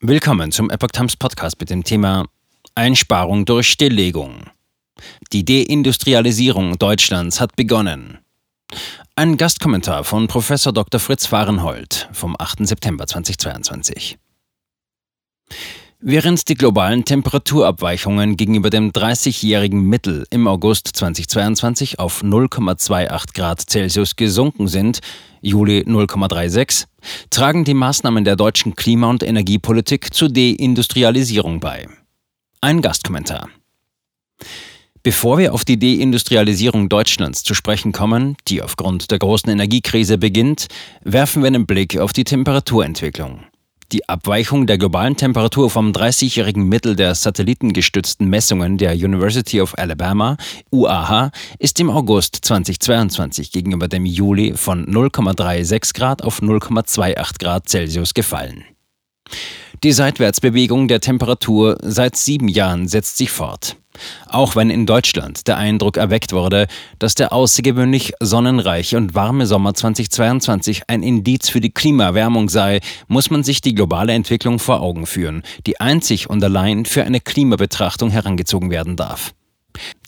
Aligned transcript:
Willkommen 0.00 0.52
zum 0.52 0.70
Epoch 0.70 0.92
Times 0.92 1.16
Podcast 1.16 1.58
mit 1.58 1.70
dem 1.70 1.82
Thema 1.82 2.26
Einsparung 2.76 3.44
durch 3.44 3.68
Stilllegung. 3.68 4.44
Die 5.32 5.44
Deindustrialisierung 5.44 6.78
Deutschlands 6.78 7.40
hat 7.40 7.56
begonnen. 7.56 8.18
Ein 9.16 9.36
Gastkommentar 9.36 10.04
von 10.04 10.28
Prof. 10.28 10.52
Dr. 10.72 11.00
Fritz 11.00 11.26
Fahrenhold 11.26 12.08
vom 12.12 12.36
8. 12.38 12.64
September 12.64 13.08
2022. 13.08 14.18
Während 16.00 16.48
die 16.48 16.54
globalen 16.54 17.04
Temperaturabweichungen 17.04 18.36
gegenüber 18.36 18.70
dem 18.70 18.92
30-jährigen 18.92 19.82
Mittel 19.82 20.26
im 20.30 20.46
August 20.46 20.86
2022 20.94 21.98
auf 21.98 22.22
0,28 22.22 23.34
Grad 23.34 23.68
Celsius 23.68 24.14
gesunken 24.14 24.68
sind, 24.68 25.00
Juli 25.40 25.80
0,36, 25.80 26.84
tragen 27.30 27.64
die 27.64 27.74
Maßnahmen 27.74 28.24
der 28.24 28.36
deutschen 28.36 28.76
Klima- 28.76 29.10
und 29.10 29.24
Energiepolitik 29.24 30.14
zur 30.14 30.28
Deindustrialisierung 30.28 31.58
bei. 31.58 31.88
Ein 32.60 32.80
Gastkommentar. 32.80 33.48
Bevor 35.02 35.38
wir 35.38 35.52
auf 35.52 35.64
die 35.64 35.80
Deindustrialisierung 35.80 36.88
Deutschlands 36.88 37.42
zu 37.42 37.54
sprechen 37.54 37.90
kommen, 37.90 38.36
die 38.46 38.62
aufgrund 38.62 39.10
der 39.10 39.18
großen 39.18 39.50
Energiekrise 39.50 40.16
beginnt, 40.16 40.68
werfen 41.02 41.42
wir 41.42 41.48
einen 41.48 41.66
Blick 41.66 41.98
auf 41.98 42.12
die 42.12 42.24
Temperaturentwicklung. 42.24 43.47
Die 43.90 44.06
Abweichung 44.06 44.66
der 44.66 44.76
globalen 44.76 45.16
Temperatur 45.16 45.70
vom 45.70 45.92
30-jährigen 45.92 46.68
Mittel 46.68 46.94
der 46.94 47.14
satellitengestützten 47.14 48.28
Messungen 48.28 48.76
der 48.76 48.92
University 48.92 49.62
of 49.62 49.78
Alabama, 49.78 50.36
UAH, 50.70 51.30
ist 51.58 51.80
im 51.80 51.88
August 51.88 52.36
2022 52.42 53.50
gegenüber 53.50 53.88
dem 53.88 54.04
Juli 54.04 54.52
von 54.54 54.84
0,36 54.86 55.94
Grad 55.94 56.22
auf 56.22 56.42
0,28 56.42 57.38
Grad 57.38 57.66
Celsius 57.70 58.12
gefallen. 58.12 58.66
Die 59.82 59.92
Seitwärtsbewegung 59.92 60.86
der 60.88 61.00
Temperatur 61.00 61.78
seit 61.80 62.14
sieben 62.16 62.48
Jahren 62.48 62.88
setzt 62.88 63.16
sich 63.16 63.30
fort. 63.30 63.76
Auch 64.26 64.56
wenn 64.56 64.70
in 64.70 64.86
Deutschland 64.86 65.46
der 65.48 65.56
Eindruck 65.56 65.96
erweckt 65.96 66.32
wurde, 66.32 66.66
dass 66.98 67.14
der 67.14 67.32
außergewöhnlich 67.32 68.12
sonnenreiche 68.20 68.96
und 68.96 69.14
warme 69.14 69.46
Sommer 69.46 69.74
2022 69.74 70.82
ein 70.88 71.02
Indiz 71.02 71.48
für 71.48 71.60
die 71.60 71.72
Klimaerwärmung 71.72 72.48
sei, 72.48 72.80
muss 73.06 73.30
man 73.30 73.42
sich 73.42 73.60
die 73.60 73.74
globale 73.74 74.12
Entwicklung 74.12 74.58
vor 74.58 74.80
Augen 74.80 75.06
führen, 75.06 75.42
die 75.66 75.80
einzig 75.80 76.30
und 76.30 76.42
allein 76.42 76.84
für 76.84 77.04
eine 77.04 77.20
Klimabetrachtung 77.20 78.10
herangezogen 78.10 78.70
werden 78.70 78.96
darf. 78.96 79.32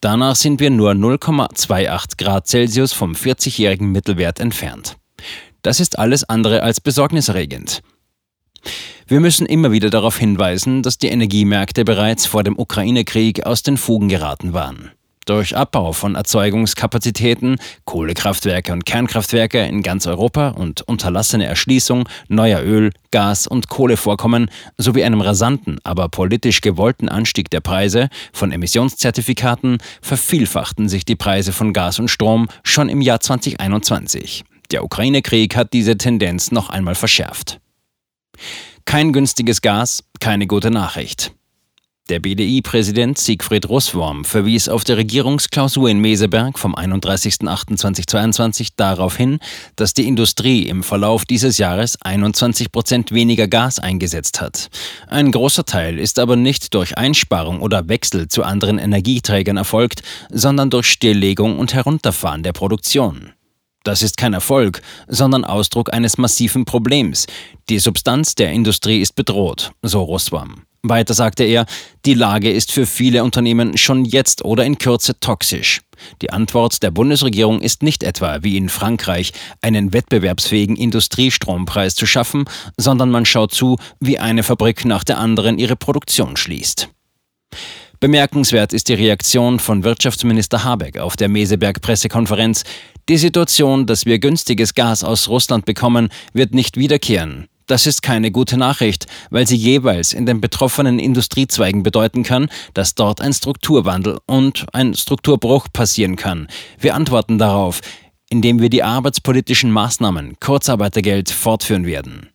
Danach 0.00 0.36
sind 0.36 0.60
wir 0.60 0.70
nur 0.70 0.92
0,28 0.92 2.16
Grad 2.18 2.48
Celsius 2.48 2.92
vom 2.92 3.12
40-jährigen 3.12 3.92
Mittelwert 3.92 4.40
entfernt. 4.40 4.96
Das 5.62 5.80
ist 5.80 5.98
alles 5.98 6.24
andere 6.24 6.62
als 6.62 6.80
besorgniserregend. 6.80 7.82
Wir 9.06 9.20
müssen 9.20 9.46
immer 9.46 9.72
wieder 9.72 9.90
darauf 9.90 10.18
hinweisen, 10.18 10.82
dass 10.82 10.98
die 10.98 11.08
Energiemärkte 11.08 11.84
bereits 11.84 12.26
vor 12.26 12.44
dem 12.44 12.58
Ukraine-Krieg 12.58 13.44
aus 13.44 13.62
den 13.62 13.76
Fugen 13.76 14.08
geraten 14.08 14.52
waren. 14.52 14.92
Durch 15.26 15.56
Abbau 15.56 15.92
von 15.92 16.14
Erzeugungskapazitäten, 16.16 17.58
Kohlekraftwerke 17.84 18.72
und 18.72 18.86
Kernkraftwerke 18.86 19.60
in 19.60 19.82
ganz 19.82 20.06
Europa 20.06 20.48
und 20.48 20.82
unterlassene 20.82 21.44
Erschließung 21.44 22.08
neuer 22.28 22.62
Öl-, 22.62 22.92
Gas- 23.10 23.46
und 23.46 23.68
Kohlevorkommen 23.68 24.50
sowie 24.78 25.04
einem 25.04 25.20
rasanten, 25.20 25.78
aber 25.84 26.08
politisch 26.08 26.62
gewollten 26.62 27.08
Anstieg 27.08 27.50
der 27.50 27.60
Preise 27.60 28.08
von 28.32 28.50
Emissionszertifikaten 28.50 29.78
vervielfachten 30.00 30.88
sich 30.88 31.04
die 31.04 31.16
Preise 31.16 31.52
von 31.52 31.72
Gas 31.72 31.98
und 32.00 32.08
Strom 32.08 32.48
schon 32.64 32.88
im 32.88 33.00
Jahr 33.00 33.20
2021. 33.20 34.42
Der 34.72 34.84
Ukraine-Krieg 34.84 35.54
hat 35.54 35.72
diese 35.72 35.96
Tendenz 35.96 36.50
noch 36.50 36.70
einmal 36.70 36.94
verschärft. 36.94 37.60
Kein 38.84 39.12
günstiges 39.12 39.62
Gas, 39.62 40.02
keine 40.20 40.46
gute 40.46 40.70
Nachricht. 40.70 41.32
Der 42.10 42.18
BDI-Präsident 42.18 43.16
Siegfried 43.18 43.68
Russwurm 43.68 44.24
verwies 44.24 44.68
auf 44.68 44.82
der 44.82 44.96
Regierungsklausur 44.96 45.88
in 45.88 46.00
Meseberg 46.00 46.58
vom 46.58 46.74
31.08.2022 46.74 48.70
darauf 48.74 49.16
hin, 49.16 49.38
dass 49.76 49.94
die 49.94 50.08
Industrie 50.08 50.66
im 50.66 50.82
Verlauf 50.82 51.24
dieses 51.24 51.58
Jahres 51.58 52.02
21 52.02 52.72
Prozent 52.72 53.12
weniger 53.12 53.46
Gas 53.46 53.78
eingesetzt 53.78 54.40
hat. 54.40 54.70
Ein 55.06 55.30
großer 55.30 55.64
Teil 55.64 56.00
ist 56.00 56.18
aber 56.18 56.34
nicht 56.34 56.74
durch 56.74 56.98
Einsparung 56.98 57.60
oder 57.60 57.88
Wechsel 57.88 58.26
zu 58.26 58.42
anderen 58.42 58.78
Energieträgern 58.78 59.56
erfolgt, 59.56 60.02
sondern 60.30 60.68
durch 60.68 60.86
Stilllegung 60.86 61.60
und 61.60 61.74
Herunterfahren 61.74 62.42
der 62.42 62.54
Produktion. 62.54 63.34
Das 63.82 64.02
ist 64.02 64.16
kein 64.16 64.34
Erfolg, 64.34 64.82
sondern 65.08 65.44
Ausdruck 65.44 65.92
eines 65.92 66.18
massiven 66.18 66.64
Problems. 66.64 67.26
Die 67.68 67.78
Substanz 67.78 68.34
der 68.34 68.52
Industrie 68.52 69.00
ist 69.00 69.14
bedroht, 69.14 69.72
so 69.82 70.02
Roswam. 70.02 70.64
Weiter 70.82 71.12
sagte 71.12 71.44
er, 71.44 71.66
die 72.06 72.14
Lage 72.14 72.50
ist 72.50 72.72
für 72.72 72.86
viele 72.86 73.22
Unternehmen 73.22 73.76
schon 73.76 74.04
jetzt 74.04 74.44
oder 74.44 74.64
in 74.64 74.78
Kürze 74.78 75.18
toxisch. 75.20 75.82
Die 76.22 76.30
Antwort 76.30 76.82
der 76.82 76.90
Bundesregierung 76.90 77.60
ist 77.60 77.82
nicht 77.82 78.02
etwa, 78.02 78.42
wie 78.42 78.56
in 78.56 78.70
Frankreich, 78.70 79.32
einen 79.60 79.92
wettbewerbsfähigen 79.92 80.76
Industriestrompreis 80.76 81.94
zu 81.94 82.06
schaffen, 82.06 82.44
sondern 82.78 83.10
man 83.10 83.26
schaut 83.26 83.52
zu, 83.52 83.76
wie 83.98 84.18
eine 84.18 84.42
Fabrik 84.42 84.86
nach 84.86 85.04
der 85.04 85.18
anderen 85.18 85.58
ihre 85.58 85.76
Produktion 85.76 86.38
schließt. 86.38 86.88
Bemerkenswert 88.00 88.72
ist 88.72 88.88
die 88.88 88.94
Reaktion 88.94 89.58
von 89.58 89.84
Wirtschaftsminister 89.84 90.64
Habeck 90.64 90.96
auf 90.96 91.16
der 91.16 91.28
Meseberg-Pressekonferenz. 91.28 92.64
Die 93.10 93.18
Situation, 93.18 93.84
dass 93.84 94.06
wir 94.06 94.18
günstiges 94.18 94.72
Gas 94.72 95.04
aus 95.04 95.28
Russland 95.28 95.66
bekommen, 95.66 96.08
wird 96.32 96.54
nicht 96.54 96.78
wiederkehren. 96.78 97.46
Das 97.66 97.86
ist 97.86 98.00
keine 98.00 98.30
gute 98.30 98.56
Nachricht, 98.56 99.06
weil 99.28 99.46
sie 99.46 99.56
jeweils 99.56 100.14
in 100.14 100.24
den 100.24 100.40
betroffenen 100.40 100.98
Industriezweigen 100.98 101.82
bedeuten 101.82 102.22
kann, 102.22 102.48
dass 102.72 102.94
dort 102.94 103.20
ein 103.20 103.34
Strukturwandel 103.34 104.18
und 104.24 104.64
ein 104.72 104.94
Strukturbruch 104.94 105.68
passieren 105.70 106.16
kann. 106.16 106.48
Wir 106.78 106.94
antworten 106.94 107.36
darauf, 107.36 107.82
indem 108.30 108.62
wir 108.62 108.70
die 108.70 108.82
arbeitspolitischen 108.82 109.70
Maßnahmen 109.70 110.40
Kurzarbeitergeld 110.40 111.28
fortführen 111.28 111.84
werden. 111.84 112.30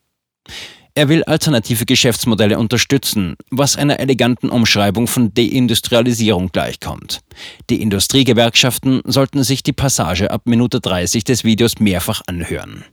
Er 0.97 1.09
will 1.09 1.25
alternative 1.25 1.85
Geschäftsmodelle 1.85 2.57
unterstützen, 2.57 3.35
was 3.49 3.75
einer 3.75 3.99
eleganten 3.99 4.49
Umschreibung 4.49 5.07
von 5.07 5.33
Deindustrialisierung 5.33 6.53
gleichkommt. 6.53 7.19
Die 7.69 7.81
Industriegewerkschaften 7.81 9.01
sollten 9.03 9.43
sich 9.43 9.61
die 9.61 9.73
Passage 9.73 10.31
ab 10.31 10.43
Minute 10.45 10.79
30 10.79 11.25
des 11.25 11.43
Videos 11.43 11.79
mehrfach 11.79 12.21
anhören. 12.27 12.85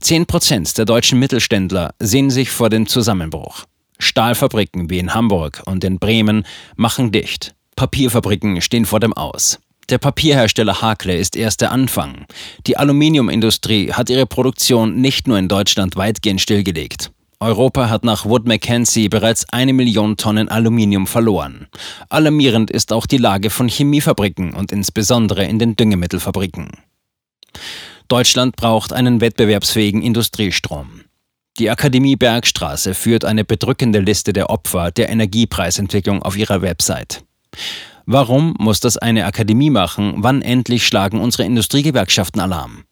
Zehn 0.00 0.24
Prozent 0.24 0.78
der 0.78 0.86
deutschen 0.86 1.18
Mittelständler 1.18 1.94
sehen 1.98 2.30
sich 2.30 2.50
vor 2.50 2.70
dem 2.70 2.86
Zusammenbruch. 2.86 3.66
Stahlfabriken 3.98 4.88
wie 4.88 4.98
in 4.98 5.12
Hamburg 5.12 5.62
und 5.66 5.84
in 5.84 5.98
Bremen 5.98 6.46
machen 6.76 7.12
dicht. 7.12 7.54
Papierfabriken 7.76 8.62
stehen 8.62 8.86
vor 8.86 9.00
dem 9.00 9.12
Aus. 9.12 9.58
Der 9.88 9.98
Papierhersteller 9.98 10.82
Hakle 10.82 11.16
ist 11.16 11.34
erst 11.34 11.62
der 11.62 11.72
Anfang. 11.72 12.26
Die 12.66 12.76
Aluminiumindustrie 12.76 13.92
hat 13.92 14.10
ihre 14.10 14.26
Produktion 14.26 15.00
nicht 15.00 15.26
nur 15.26 15.38
in 15.38 15.48
Deutschland 15.48 15.96
weitgehend 15.96 16.42
stillgelegt. 16.42 17.10
Europa 17.40 17.88
hat 17.88 18.04
nach 18.04 18.26
Wood 18.26 18.46
Mackenzie 18.46 19.08
bereits 19.08 19.48
eine 19.50 19.72
Million 19.72 20.16
Tonnen 20.16 20.48
Aluminium 20.48 21.06
verloren. 21.06 21.68
Alarmierend 22.10 22.70
ist 22.70 22.92
auch 22.92 23.06
die 23.06 23.16
Lage 23.16 23.48
von 23.48 23.68
Chemiefabriken 23.68 24.54
und 24.54 24.72
insbesondere 24.72 25.44
in 25.44 25.58
den 25.58 25.76
Düngemittelfabriken. 25.76 26.70
Deutschland 28.08 28.56
braucht 28.56 28.92
einen 28.92 29.20
wettbewerbsfähigen 29.20 30.02
Industriestrom. 30.02 31.02
Die 31.58 31.70
Akademie 31.70 32.16
Bergstraße 32.16 32.92
führt 32.92 33.24
eine 33.24 33.44
bedrückende 33.44 34.00
Liste 34.00 34.32
der 34.32 34.50
Opfer 34.50 34.90
der 34.90 35.08
Energiepreisentwicklung 35.08 36.22
auf 36.22 36.36
ihrer 36.36 36.60
Website. 36.60 37.22
Warum 38.10 38.54
muss 38.58 38.80
das 38.80 38.96
eine 38.96 39.26
Akademie 39.26 39.68
machen? 39.68 40.14
Wann 40.16 40.40
endlich 40.40 40.86
schlagen 40.86 41.20
unsere 41.20 41.44
Industriegewerkschaften 41.44 42.40
Alarm? 42.40 42.84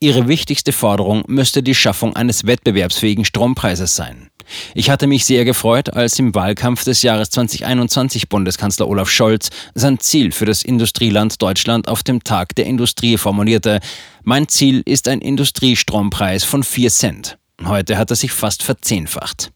Ihre 0.00 0.26
wichtigste 0.26 0.72
Forderung 0.72 1.22
müsste 1.26 1.62
die 1.62 1.74
Schaffung 1.74 2.16
eines 2.16 2.46
wettbewerbsfähigen 2.46 3.26
Strompreises 3.26 3.94
sein. 3.94 4.30
Ich 4.74 4.88
hatte 4.88 5.06
mich 5.06 5.26
sehr 5.26 5.44
gefreut, 5.44 5.92
als 5.92 6.18
im 6.18 6.34
Wahlkampf 6.34 6.82
des 6.84 7.02
Jahres 7.02 7.28
2021 7.28 8.30
Bundeskanzler 8.30 8.88
Olaf 8.88 9.10
Scholz 9.10 9.50
sein 9.74 10.00
Ziel 10.00 10.32
für 10.32 10.46
das 10.46 10.62
Industrieland 10.62 11.42
Deutschland 11.42 11.86
auf 11.86 12.02
dem 12.02 12.24
Tag 12.24 12.54
der 12.54 12.64
Industrie 12.64 13.18
formulierte. 13.18 13.80
Mein 14.22 14.48
Ziel 14.48 14.82
ist 14.86 15.08
ein 15.08 15.20
Industriestrompreis 15.20 16.44
von 16.44 16.62
4 16.62 16.88
Cent. 16.88 17.38
Heute 17.62 17.98
hat 17.98 18.08
er 18.08 18.16
sich 18.16 18.32
fast 18.32 18.62
verzehnfacht. 18.62 19.53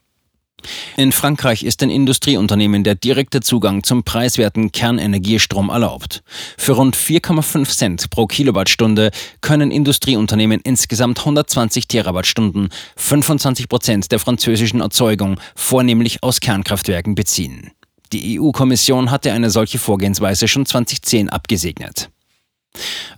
In 0.99 1.13
Frankreich 1.13 1.63
ist 1.63 1.81
den 1.81 1.91
Industrieunternehmen 1.91 2.83
der 2.83 2.97
direkte 2.97 3.41
Zugang 3.41 3.85
zum 3.85 4.03
preiswerten 4.03 4.73
Kernenergiestrom 4.73 5.69
erlaubt. 5.69 6.25
Für 6.57 6.73
rund 6.73 6.97
4,5 6.97 7.69
Cent 7.69 8.11
pro 8.11 8.27
Kilowattstunde 8.27 9.13
können 9.41 9.71
Industrieunternehmen 9.71 10.61
insgesamt 10.61 11.21
120 11.21 11.87
Terawattstunden, 11.87 12.71
25 12.97 13.69
Prozent 13.69 14.11
der 14.11 14.19
französischen 14.19 14.81
Erzeugung, 14.81 15.39
vornehmlich 15.55 16.25
aus 16.25 16.41
Kernkraftwerken 16.41 17.15
beziehen. 17.15 17.71
Die 18.13 18.41
EU-Kommission 18.41 19.13
hatte 19.13 19.33
eine 19.33 19.51
solche 19.51 19.79
Vorgehensweise 19.79 20.49
schon 20.49 20.67
2010 20.67 21.29
abgesegnet. 21.29 22.11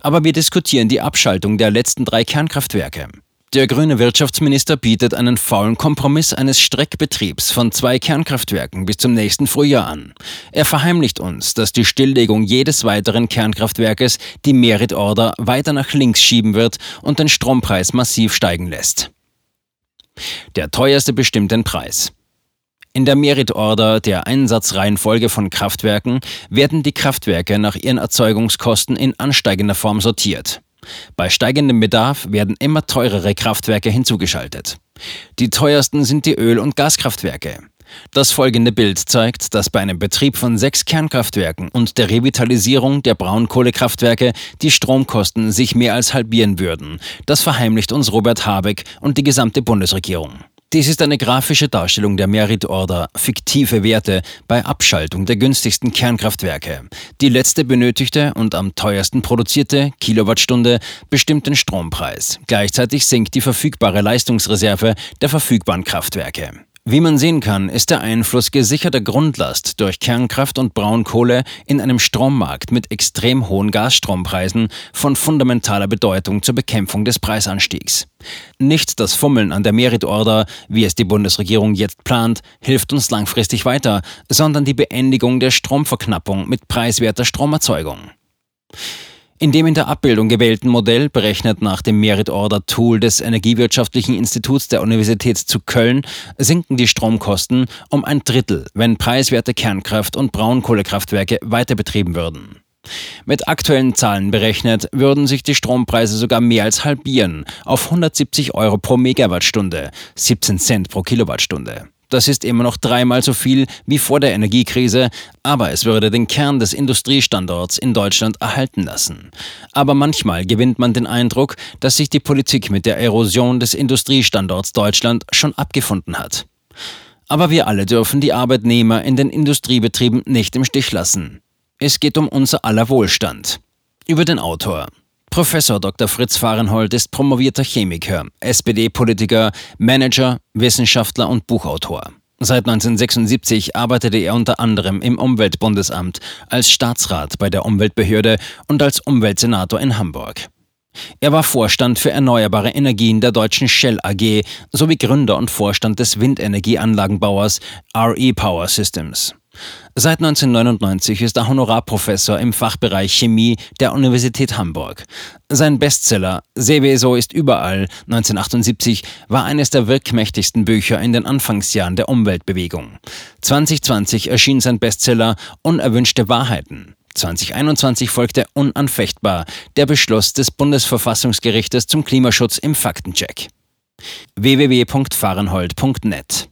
Aber 0.01 0.23
wir 0.23 0.33
diskutieren 0.33 0.87
die 0.87 1.01
Abschaltung 1.01 1.57
der 1.57 1.71
letzten 1.71 2.05
drei 2.05 2.25
Kernkraftwerke. 2.25 3.07
Der 3.53 3.67
grüne 3.67 3.99
Wirtschaftsminister 3.99 4.77
bietet 4.77 5.13
einen 5.13 5.35
faulen 5.35 5.75
Kompromiss 5.75 6.33
eines 6.33 6.61
Streckbetriebs 6.61 7.51
von 7.51 7.73
zwei 7.73 7.99
Kernkraftwerken 7.99 8.85
bis 8.85 8.95
zum 8.95 9.13
nächsten 9.13 9.45
Frühjahr 9.45 9.87
an. 9.87 10.13
Er 10.53 10.63
verheimlicht 10.63 11.19
uns, 11.19 11.53
dass 11.53 11.73
die 11.73 11.83
Stilllegung 11.83 12.43
jedes 12.43 12.85
weiteren 12.85 13.27
Kernkraftwerkes 13.27 14.19
die 14.45 14.53
Merit-Order 14.53 15.33
weiter 15.37 15.73
nach 15.73 15.91
links 15.91 16.21
schieben 16.21 16.53
wird 16.53 16.77
und 17.01 17.19
den 17.19 17.27
Strompreis 17.27 17.91
massiv 17.91 18.33
steigen 18.33 18.67
lässt. 18.67 19.11
Der 20.55 20.71
teuerste 20.71 21.11
bestimmt 21.11 21.51
den 21.51 21.65
Preis. 21.65 22.13
In 22.93 23.03
der 23.03 23.17
Merit-Order 23.17 23.99
der 23.99 24.27
Einsatzreihenfolge 24.27 25.27
von 25.27 25.49
Kraftwerken 25.49 26.21
werden 26.49 26.83
die 26.83 26.93
Kraftwerke 26.93 27.59
nach 27.59 27.75
ihren 27.75 27.97
Erzeugungskosten 27.97 28.95
in 28.95 29.19
ansteigender 29.19 29.75
Form 29.75 29.99
sortiert. 29.99 30.61
Bei 31.15 31.29
steigendem 31.29 31.79
Bedarf 31.79 32.27
werden 32.29 32.55
immer 32.59 32.85
teurere 32.85 33.35
Kraftwerke 33.35 33.89
hinzugeschaltet. 33.89 34.77
Die 35.39 35.49
teuersten 35.49 36.05
sind 36.05 36.25
die 36.25 36.35
Öl- 36.35 36.59
und 36.59 36.75
Gaskraftwerke. 36.75 37.59
Das 38.11 38.31
folgende 38.31 38.71
Bild 38.71 38.97
zeigt, 38.99 39.53
dass 39.53 39.69
bei 39.69 39.81
einem 39.81 39.99
Betrieb 39.99 40.37
von 40.37 40.57
sechs 40.57 40.85
Kernkraftwerken 40.85 41.69
und 41.69 41.97
der 41.97 42.09
Revitalisierung 42.09 43.03
der 43.03 43.15
Braunkohlekraftwerke 43.15 44.33
die 44.61 44.71
Stromkosten 44.71 45.51
sich 45.51 45.75
mehr 45.75 45.93
als 45.93 46.13
halbieren 46.13 46.59
würden. 46.59 46.99
Das 47.25 47.41
verheimlicht 47.41 47.91
uns 47.91 48.11
Robert 48.11 48.45
Habeck 48.45 48.83
und 49.01 49.17
die 49.17 49.23
gesamte 49.23 49.61
Bundesregierung. 49.61 50.39
Dies 50.73 50.87
ist 50.87 51.01
eine 51.01 51.17
grafische 51.17 51.67
Darstellung 51.67 52.15
der 52.15 52.27
Merit-Order, 52.27 53.09
fiktive 53.13 53.83
Werte 53.83 54.21
bei 54.47 54.63
Abschaltung 54.63 55.25
der 55.25 55.35
günstigsten 55.35 55.91
Kernkraftwerke. 55.91 56.87
Die 57.19 57.27
letzte 57.27 57.65
benötigte 57.65 58.33
und 58.35 58.55
am 58.55 58.73
teuersten 58.73 59.21
produzierte 59.21 59.91
Kilowattstunde 59.99 60.79
bestimmt 61.09 61.45
den 61.45 61.57
Strompreis. 61.57 62.39
Gleichzeitig 62.47 63.05
sinkt 63.05 63.35
die 63.35 63.41
verfügbare 63.41 63.99
Leistungsreserve 63.99 64.95
der 65.19 65.27
verfügbaren 65.27 65.83
Kraftwerke. 65.83 66.53
Wie 66.83 66.99
man 66.99 67.19
sehen 67.19 67.41
kann, 67.41 67.69
ist 67.69 67.91
der 67.91 68.01
Einfluss 68.01 68.49
gesicherter 68.49 69.01
Grundlast 69.01 69.79
durch 69.79 69.99
Kernkraft 69.99 70.57
und 70.57 70.73
Braunkohle 70.73 71.43
in 71.67 71.79
einem 71.79 71.99
Strommarkt 71.99 72.71
mit 72.71 72.89
extrem 72.89 73.49
hohen 73.49 73.69
Gasstrompreisen 73.69 74.67
von 74.91 75.15
fundamentaler 75.15 75.85
Bedeutung 75.85 76.41
zur 76.41 76.55
Bekämpfung 76.55 77.05
des 77.05 77.19
Preisanstiegs. 77.19 78.07
Nicht 78.57 78.99
das 78.99 79.13
Fummeln 79.13 79.51
an 79.51 79.61
der 79.61 79.73
Merit-Order, 79.73 80.47
wie 80.69 80.83
es 80.83 80.95
die 80.95 81.03
Bundesregierung 81.03 81.75
jetzt 81.75 82.03
plant, 82.03 82.41
hilft 82.61 82.93
uns 82.93 83.11
langfristig 83.11 83.63
weiter, 83.63 84.01
sondern 84.27 84.65
die 84.65 84.73
Beendigung 84.73 85.39
der 85.39 85.51
Stromverknappung 85.51 86.49
mit 86.49 86.67
preiswerter 86.67 87.25
Stromerzeugung. 87.25 88.09
In 89.41 89.51
dem 89.51 89.65
in 89.65 89.73
der 89.73 89.87
Abbildung 89.87 90.29
gewählten 90.29 90.69
Modell, 90.69 91.09
berechnet 91.09 91.63
nach 91.63 91.81
dem 91.81 91.99
Merit 91.99 92.29
Order 92.29 92.63
Tool 92.67 92.99
des 92.99 93.21
Energiewirtschaftlichen 93.21 94.13
Instituts 94.13 94.67
der 94.67 94.83
Universität 94.83 95.39
zu 95.39 95.59
Köln, 95.59 96.03
sinken 96.37 96.77
die 96.77 96.87
Stromkosten 96.87 97.65
um 97.89 98.05
ein 98.05 98.19
Drittel, 98.23 98.67
wenn 98.75 98.97
preiswerte 98.97 99.55
Kernkraft- 99.55 100.15
und 100.15 100.31
Braunkohlekraftwerke 100.31 101.39
weiter 101.41 101.73
betrieben 101.73 102.13
würden. 102.13 102.57
Mit 103.25 103.47
aktuellen 103.47 103.95
Zahlen 103.95 104.29
berechnet 104.29 104.87
würden 104.91 105.25
sich 105.25 105.41
die 105.41 105.55
Strompreise 105.55 106.17
sogar 106.17 106.39
mehr 106.39 106.65
als 106.65 106.85
halbieren 106.85 107.45
auf 107.65 107.85
170 107.85 108.53
Euro 108.53 108.77
pro 108.77 108.95
Megawattstunde, 108.95 109.89
17 110.13 110.59
Cent 110.59 110.89
pro 110.89 111.01
Kilowattstunde. 111.01 111.87
Das 112.11 112.27
ist 112.27 112.43
immer 112.43 112.63
noch 112.63 112.75
dreimal 112.75 113.23
so 113.23 113.33
viel 113.33 113.67
wie 113.85 113.97
vor 113.97 114.19
der 114.19 114.33
Energiekrise, 114.33 115.09
aber 115.43 115.71
es 115.71 115.85
würde 115.85 116.11
den 116.11 116.27
Kern 116.27 116.59
des 116.59 116.73
Industriestandorts 116.73 117.77
in 117.77 117.93
Deutschland 117.93 118.35
erhalten 118.41 118.83
lassen. 118.83 119.31
Aber 119.71 119.93
manchmal 119.93 120.45
gewinnt 120.45 120.77
man 120.77 120.91
den 120.91 121.07
Eindruck, 121.07 121.55
dass 121.79 121.95
sich 121.95 122.09
die 122.09 122.19
Politik 122.19 122.69
mit 122.69 122.85
der 122.85 122.97
Erosion 122.97 123.61
des 123.61 123.73
Industriestandorts 123.73 124.73
Deutschland 124.73 125.23
schon 125.31 125.55
abgefunden 125.55 126.19
hat. 126.19 126.45
Aber 127.29 127.49
wir 127.49 127.67
alle 127.67 127.85
dürfen 127.85 128.19
die 128.19 128.33
Arbeitnehmer 128.33 129.03
in 129.03 129.15
den 129.15 129.29
Industriebetrieben 129.29 130.23
nicht 130.25 130.53
im 130.57 130.65
Stich 130.65 130.91
lassen. 130.91 131.39
Es 131.79 132.01
geht 132.01 132.17
um 132.17 132.27
unser 132.27 132.65
aller 132.65 132.89
Wohlstand. 132.89 133.61
Über 134.05 134.25
den 134.25 134.37
Autor. 134.37 134.87
Professor 135.31 135.79
Dr. 135.79 136.09
Fritz 136.09 136.35
Fahrenhold 136.35 136.93
ist 136.93 137.09
promovierter 137.09 137.63
Chemiker, 137.63 138.25
SPD-Politiker, 138.41 139.53
Manager, 139.77 140.39
Wissenschaftler 140.53 141.29
und 141.29 141.47
Buchautor. 141.47 142.11
Seit 142.39 142.67
1976 142.67 143.73
arbeitete 143.73 144.17
er 144.17 144.35
unter 144.35 144.59
anderem 144.59 145.01
im 145.01 145.17
Umweltbundesamt, 145.17 146.19
als 146.49 146.69
Staatsrat 146.69 147.37
bei 147.39 147.49
der 147.49 147.65
Umweltbehörde 147.65 148.39
und 148.67 148.83
als 148.83 148.99
Umweltsenator 148.99 149.79
in 149.79 149.97
Hamburg. 149.97 150.49
Er 151.21 151.31
war 151.31 151.43
Vorstand 151.43 151.97
für 151.97 152.11
erneuerbare 152.11 152.71
Energien 152.71 153.21
der 153.21 153.31
deutschen 153.31 153.69
Shell 153.69 153.99
AG 154.03 154.43
sowie 154.73 154.97
Gründer 154.97 155.37
und 155.37 155.49
Vorstand 155.49 155.99
des 155.99 156.19
Windenergieanlagenbauers 156.19 157.61
RE 157.95 158.33
Power 158.33 158.67
Systems. 158.67 159.33
Seit 159.95 160.19
1999 160.19 161.21
ist 161.21 161.37
er 161.37 161.49
Honorarprofessor 161.49 162.39
im 162.39 162.53
Fachbereich 162.53 163.13
Chemie 163.13 163.57
der 163.79 163.93
Universität 163.93 164.57
Hamburg. 164.57 165.03
Sein 165.49 165.79
Bestseller 165.79 166.43
Seveso 166.55 167.15
ist 167.15 167.33
überall 167.33 167.87
1978 168.07 169.03
war 169.27 169.43
eines 169.43 169.69
der 169.69 169.87
wirkmächtigsten 169.87 170.63
Bücher 170.63 171.01
in 171.01 171.11
den 171.11 171.25
Anfangsjahren 171.25 171.97
der 171.97 172.07
Umweltbewegung. 172.07 172.99
2020 173.41 174.29
erschien 174.29 174.61
sein 174.61 174.79
Bestseller 174.79 175.35
Unerwünschte 175.61 176.29
Wahrheiten. 176.29 176.95
2021 177.15 178.09
folgte 178.09 178.45
unanfechtbar 178.53 179.43
der 179.75 179.85
Beschluss 179.85 180.31
des 180.33 180.51
Bundesverfassungsgerichtes 180.51 181.87
zum 181.87 182.05
Klimaschutz 182.05 182.57
im 182.57 182.75
Faktencheck. 182.75 183.49
www.fahrenhold.net 184.35 186.50